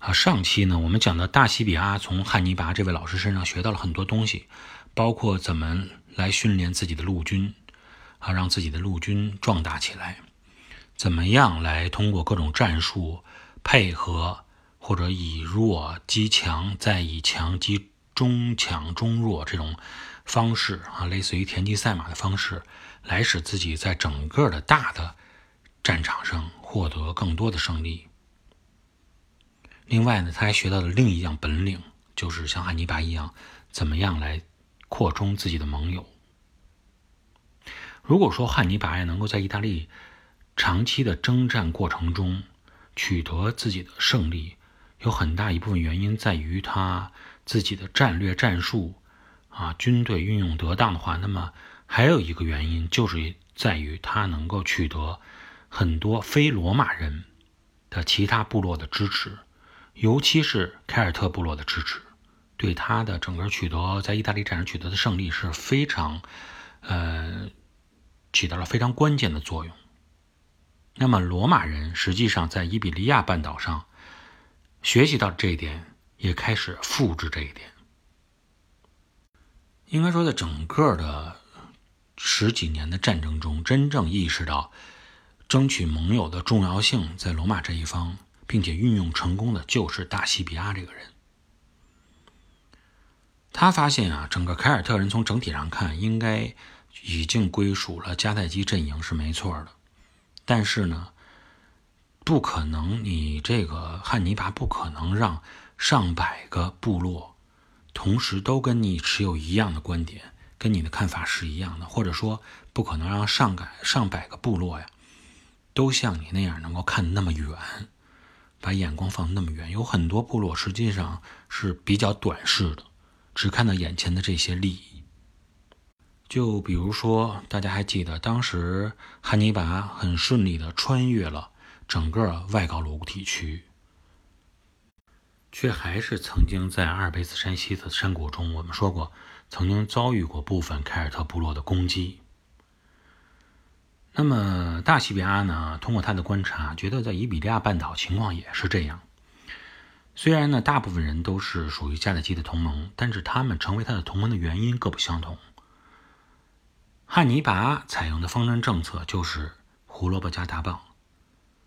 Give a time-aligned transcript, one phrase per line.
[0.00, 4.46] 啊，上期呢，我们讲的大西比阿从汉尼拔这位老师身上学到了很多东西，
[4.94, 5.84] 包括怎么
[6.14, 7.54] 来训练自己的陆军，
[8.18, 10.20] 啊，让自己的陆军壮大起来，
[10.96, 13.22] 怎么样来通过各种战术
[13.62, 14.46] 配合，
[14.78, 19.76] 或者以弱击强，再以强击中强中弱这种
[20.24, 22.62] 方式啊，类似于田忌赛马的方式，
[23.04, 25.14] 来使自己在整个的大的
[25.82, 28.06] 战场上获得更多的胜利。
[29.90, 31.82] 另外呢，他还学到了另一样本领，
[32.14, 33.34] 就是像汉尼拔一样，
[33.72, 34.40] 怎么样来
[34.88, 36.08] 扩充自己的盟友。
[38.04, 39.88] 如果说汉尼拔能够在意大利
[40.54, 42.44] 长期的征战过程中
[42.94, 44.54] 取得自己的胜利，
[45.00, 47.10] 有很大一部分原因在于他
[47.44, 48.94] 自己的战略战术
[49.48, 51.52] 啊，军队运用得当的话，那么
[51.86, 55.18] 还有一个原因就是在于他能够取得
[55.68, 57.24] 很多非罗马人
[57.90, 59.36] 的其他部落的支持。
[60.00, 62.00] 尤其是凯尔特部落的支持，
[62.56, 66.22] 对他的整个取得在意大利战争取得的胜利是非常，
[66.80, 67.50] 呃，
[68.32, 69.74] 起到了非常关键的作用。
[70.94, 73.84] 那么罗马人实际上在伊比利亚半岛上
[74.82, 77.70] 学习到这一点，也开始复制这一点。
[79.88, 81.36] 应该说，在整个的
[82.16, 84.72] 十几年的战争中，真正意识到
[85.46, 88.16] 争取盟友的重要性，在罗马这一方。
[88.50, 91.02] 并且运用成功的就是大西比阿这个人。
[93.52, 96.52] 他发现啊，整个凯尔特人从整体上看，应该
[97.04, 99.68] 已经归属了迦太基阵营是没错的。
[100.44, 101.12] 但是呢，
[102.24, 105.44] 不可能，你这个汉尼拔不可能让
[105.78, 107.36] 上百个部落
[107.94, 114.86] 同时都跟你持有一样的观点，跟你的看法是一样的，或者说不可能让上百上百个部落呀，
[115.72, 117.56] 都像你那样能够看那么远。
[118.60, 122.84] 把眼光放那么远，有很多部落实际上是比较短视的，
[123.34, 125.02] 只看到眼前的这些利益。
[126.28, 131.50] 就比如说，大家还记得当时汉尼拔很顺利的穿越了
[131.88, 133.64] 整个外高卢地区，
[135.50, 139.10] 却还是曾经在阿尔卑斯山西的山谷中，我们说过，
[139.48, 142.20] 曾经遭遇过部分凯尔特部落的攻击。
[144.12, 145.78] 那么大西比阿呢？
[145.80, 149.00] 通过他的观察，觉得在伊比利亚半岛情况也是这样。
[150.16, 155.38] 虽然呢，大部分人都是属于迦太基的同盟，但是他们成为他的同盟的原因各不相同。
[157.06, 159.52] 汉尼拔采用的方针政策就是
[159.86, 160.80] 胡萝卜加大棒。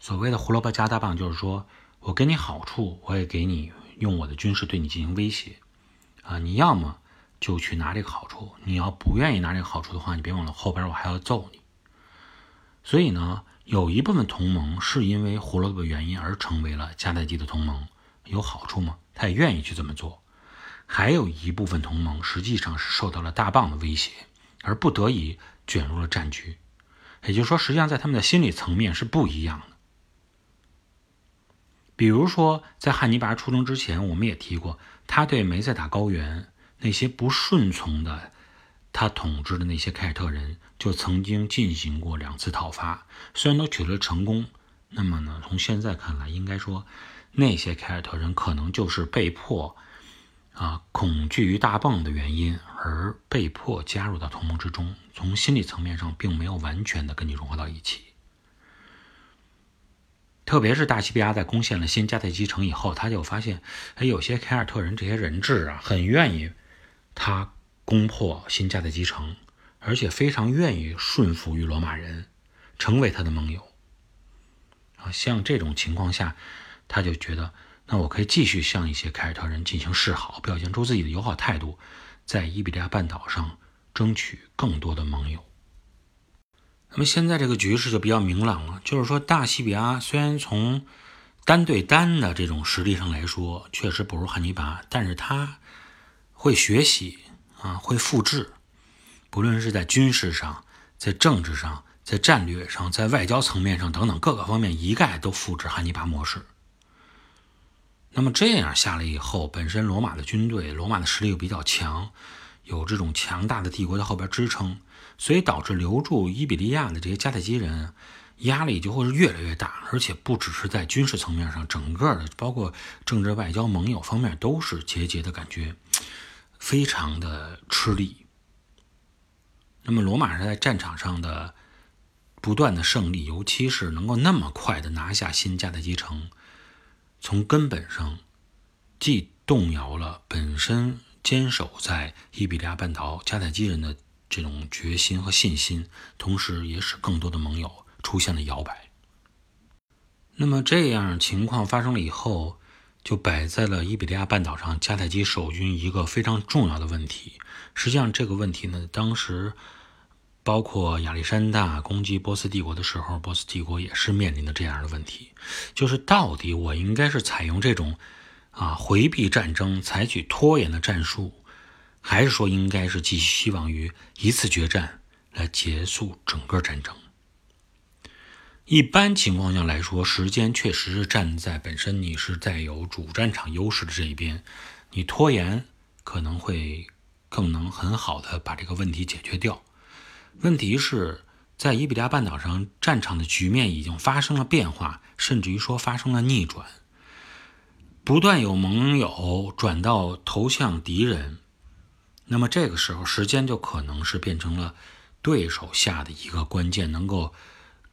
[0.00, 1.66] 所谓的胡萝卜加大棒，就是说
[2.00, 5.56] 我给你好处，我也给你用我的军事对你进行威胁。
[6.22, 6.98] 啊，你要么
[7.40, 11.60] 就去拿这个好处，你要不愿意拿这个好处的话，你别忘了后边我还要揍你。
[12.84, 17.88] 所以呢，有一部分同盟是因为胡萝卜原因而成为了迦太基的同盟，
[18.26, 18.98] 有好处吗？
[19.14, 20.22] 他也愿意去这么做。
[20.86, 24.10] 还有一部分同盟实际上是受到了大棒的威胁，
[24.62, 26.58] 而不得已卷入了战局。
[27.24, 29.76] 也就是说，实际上在他们的心理层面是不一样的。
[31.96, 38.30] 比如说，在汉尼拔出征之前，我们也提过，他对梅塞塔高原那些不顺从的。
[38.94, 44.46] 他统治的那些凯尔特人就曾经进行过两次讨伐，虽然都取得了成功。
[44.90, 46.86] 那么呢，从现在看来，应该说
[47.32, 49.76] 那些凯尔特人可能就是被迫
[50.52, 54.94] 啊，恐惧于大棒的原因而被迫加入到同盟之中。
[55.12, 58.04] 从心理层面上，并没有完全的跟你融合到一起。
[60.46, 63.60] 特别是大西庇阿在攻陷了新迦太基城以后，他就发现，
[63.96, 66.52] 哎，有些凯尔特人这些人质啊，很愿意
[67.16, 67.50] 他。
[67.84, 69.36] 攻破新加的基城，
[69.78, 72.26] 而且非常愿意顺服于罗马人，
[72.78, 73.68] 成为他的盟友。
[74.96, 76.34] 啊，像这种情况下，
[76.88, 77.52] 他就觉得，
[77.86, 81.78] 那我可以继续向一些凯尔特人进行示好，表现出自己的友好态度，
[82.24, 83.58] 在伊比利亚半岛上
[83.92, 85.44] 争取更多的盟友。
[86.90, 90.86] 那么现在这个局势就比较明朗了，就是说，大西比阿虽然从
[91.44, 95.58] 单对单的这种实力上来说，确实不如汉尼拔，但是他
[96.32, 97.18] 会学习。
[97.64, 98.52] 啊，会复制，
[99.30, 100.66] 不论是在军事上、
[100.98, 106.44] 在政治上、在战略上、在外交层面上等等各个方面，一概都复制汉尼拔模式。
[108.10, 112.10] 那么这样下来以后，本身罗马的军队、罗马的实力又比较强，
[112.64, 114.78] 有这种强大的帝国在后边支撑，
[115.16, 117.94] 所以导致留住伊比利亚的这些迦太基人
[118.40, 122.74] 压力就会是越来越大，而且不只是在军事层面上，整个的包括
[123.06, 125.74] 政治、外交、盟友方面都是节节的感觉。
[126.64, 128.24] 非常的吃力。
[129.82, 131.54] 那么，罗马人在战场上的
[132.40, 136.30] 不断的胜利，尤其是能够那么快的拿下新迦太基城，
[137.20, 138.18] 从根本上
[138.98, 143.94] 既动摇了本身坚守在伊比利亚半岛迦太基人的
[144.30, 148.88] 这种决心和信心，同时也使更多的盟友出现了摇摆。
[150.36, 152.58] 那么这样情况发生了以后，
[153.04, 157.34] 就摆在了伊比利亚半岛上迦太基守军一个非常重要的问题。
[157.74, 159.52] 实际上，这个问题呢，当时
[160.42, 165.30] 包括亚历山大攻击波斯帝国的时候，波斯帝国也是面临的这样的问题，
[165.74, 167.96] 就是到底我应该是采用这种
[168.50, 171.32] 啊回避战争、采取拖延的战术，
[172.00, 175.00] 还是说应该是寄希望于一次决战
[175.32, 176.94] 来结束整个战争？
[178.66, 184.42] 一般情况下来说，时间确实是站在本身你是在有主战场优势的这一边，
[184.92, 185.66] 你拖延
[186.02, 186.86] 可能会
[187.28, 189.62] 更能很好的把这个问题解决掉。
[190.40, 191.24] 问题是
[191.58, 196.66] 在伊比利亚半岛上，战场的局面已经发生了变化，甚至于说发生了逆转，
[198.02, 201.36] 不断有盟友转到投向敌人，
[202.24, 204.74] 那么这个时候时间就可能是变成了
[205.20, 207.34] 对手下的一个关键，能够。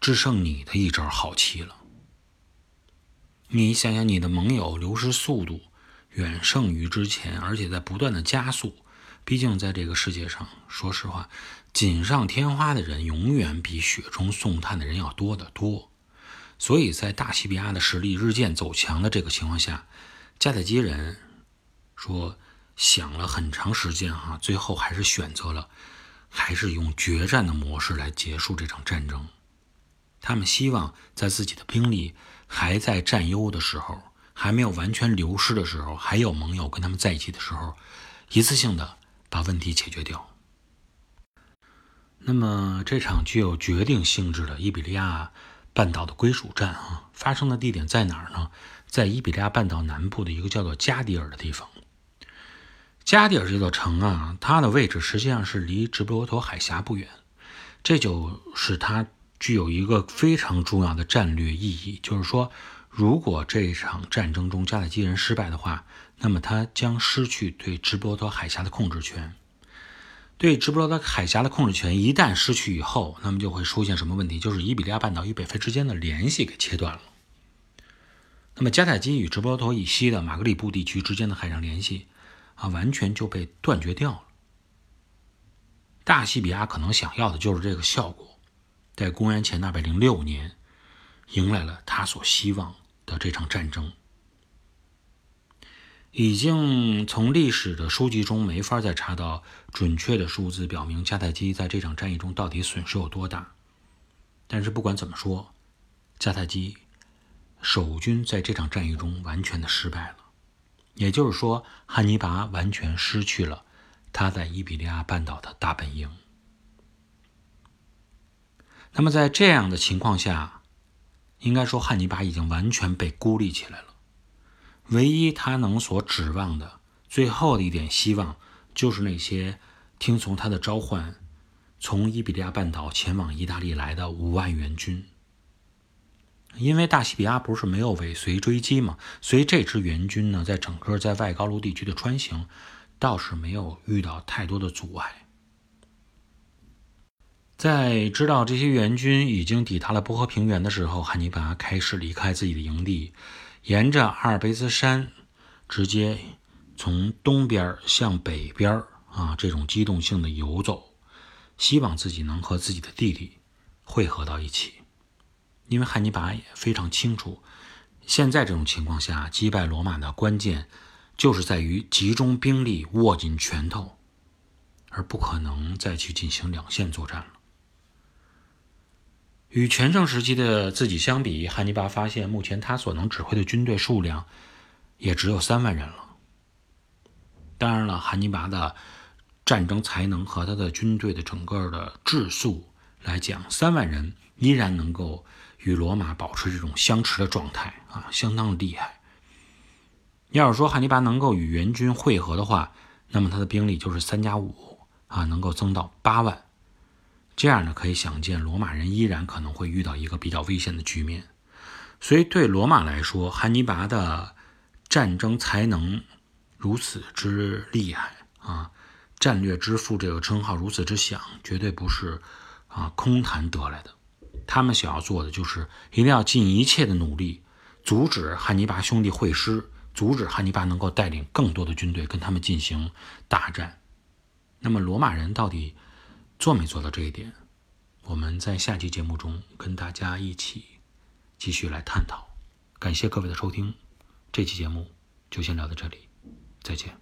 [0.00, 1.76] 只剩你的一招好棋了。
[3.48, 5.60] 你想想，你的盟友流失速度
[6.10, 8.76] 远胜于之前，而且在不断的加速。
[9.24, 11.28] 毕竟在这个世界上，说实话，
[11.72, 15.90] 锦上添花的人永远比雪中送炭的人要多得多。
[16.58, 19.86] 所以在大西比亚的实力日渐走强的这个情况下，
[20.38, 21.18] 迦太基人
[21.94, 22.38] 说
[22.76, 25.68] 想了很长时间哈，最后还是选择了，
[26.28, 29.26] 还是用决战的模式来结束这场战争。
[30.20, 32.14] 他们希望在自己的兵力
[32.46, 34.02] 还在占优的时候，
[34.34, 37.74] 还没有完全流失的时候，还有盟友跟他们在一起的时候，
[38.30, 38.96] 一次性的
[39.28, 40.28] 把问题解决掉。
[42.18, 45.32] 那么这场具有决定性质的伊比利亚
[45.72, 48.50] 半岛的归属战啊，发生的地点在哪儿呢？
[48.86, 51.68] 在伊比利亚半岛南部的一个叫做加迪尔的地方。
[53.04, 57.08] 加迪尔这座城啊，它的位置实际上是离直布罗陀海峡不远，
[57.82, 59.06] 这就是它。
[59.40, 62.52] 具有一个非常重要的战略意义，就是说，
[62.90, 65.86] 如果这场战争中迦太基人失败的话，
[66.18, 69.34] 那么他将失去对直布罗陀海峡的控制权。
[70.36, 74.38] 对直布罗陀海峡的控制权一旦失去以后，那么就会出现什么问题？
[74.38, 77.00] 就是伊比利亚半岛与北非之间的联系给切断了。
[78.56, 82.06] 那么迦太基与直布罗陀以西的马格里布地区之间的海上联系
[82.56, 84.22] 啊，完全就被断绝掉了。
[86.04, 88.29] 大西比亚可能想要的就是这个效果。
[88.94, 90.56] 在公元前二百零六年，
[91.32, 92.74] 迎来了他所希望
[93.06, 93.92] 的这场战争。
[96.12, 103.52] 已经从历史的书籍中没法再查到准确的数字，表明迦太基在这场战役中到底损失有多大。
[104.48, 105.54] 但是不管怎么说，
[106.18, 106.76] 迦太基
[107.62, 110.16] 守军在这场战役中完全的失败了，
[110.94, 113.64] 也就是说，汉尼拔完全失去了
[114.12, 116.10] 他在伊比利亚半岛的大本营。
[118.92, 120.62] 那么在这样的情况下，
[121.40, 123.86] 应该说汉尼拔已经完全被孤立起来了。
[124.88, 128.36] 唯一他能所指望的最后的一点希望，
[128.74, 129.60] 就是那些
[129.98, 131.14] 听从他的召唤，
[131.78, 135.06] 从伊比利亚半岛前往意大利来的五万援军。
[136.56, 142.48] 因为大西比亚不是没有尾随追击嘛，所以这支援军呢，在整个在外高卢地区的穿行，
[142.98, 145.28] 倒是没有遇到太多的阻碍。
[147.60, 153.12] 在知道这些援军已经抵达了波河平原的时候，汉尼拔开始离开自己的营地，
[153.64, 155.12] 沿着阿尔卑斯山，
[155.68, 156.16] 直接
[156.74, 160.94] 从东边向北边啊，这种机动性的游走，
[161.58, 163.32] 希望自己能和自己的弟弟
[163.82, 164.72] 汇合到一起。
[165.68, 167.42] 因为汉尼拔也非常清楚，
[168.06, 170.66] 现在这种情况下击败罗马的关键，
[171.14, 173.98] 就是在于集中兵力，握紧拳头，
[174.88, 177.26] 而不可能再去进行两线作战了。
[179.50, 184.24] 与全盛时期的自己相比，汉尼拔发现，目前他所能指挥的军队数量
[184.96, 185.96] 也只有三万人了。
[187.58, 188.76] 当然了，汉尼拔的
[189.44, 195.24] 战争才能和他的军队的整个的质素来讲，三万人依然能够
[195.58, 199.00] 与罗马保持这种相持的状态啊，相当的厉害。
[200.30, 202.70] 要是说汉尼拔能够与援军会合的话，
[203.08, 204.78] 那么他的兵力就是三加五
[205.08, 206.44] 啊，能够增到八万。
[207.40, 211.26] 这样呢，可以想见，罗马人依然可能会遇到一个比较危险的局面。
[211.98, 214.34] 所以，对罗马来说，汉尼拔的
[214.90, 216.04] 战争才能
[216.58, 218.72] 如此之厉害啊，
[219.18, 222.20] 战略之父这个称号如此之响，绝对不是
[222.68, 223.94] 啊空谈得来的。
[224.46, 227.42] 他们想要做的，就是一定要尽一切的努力，
[227.82, 232.90] 阻止汉尼拔兄弟会师，阻止汉尼拔能够带领更多的军队跟他们进行
[233.28, 233.80] 大战。
[234.58, 235.74] 那么罗马人到底
[236.40, 237.30] 做没做到这一点？
[238.04, 240.64] 我们在下期节目中跟大家一起
[241.36, 242.30] 继续来探讨。
[242.78, 243.74] 感谢各位的收听，
[244.32, 244.90] 这期节目
[245.30, 246.08] 就先聊到这里，
[246.62, 246.98] 再见。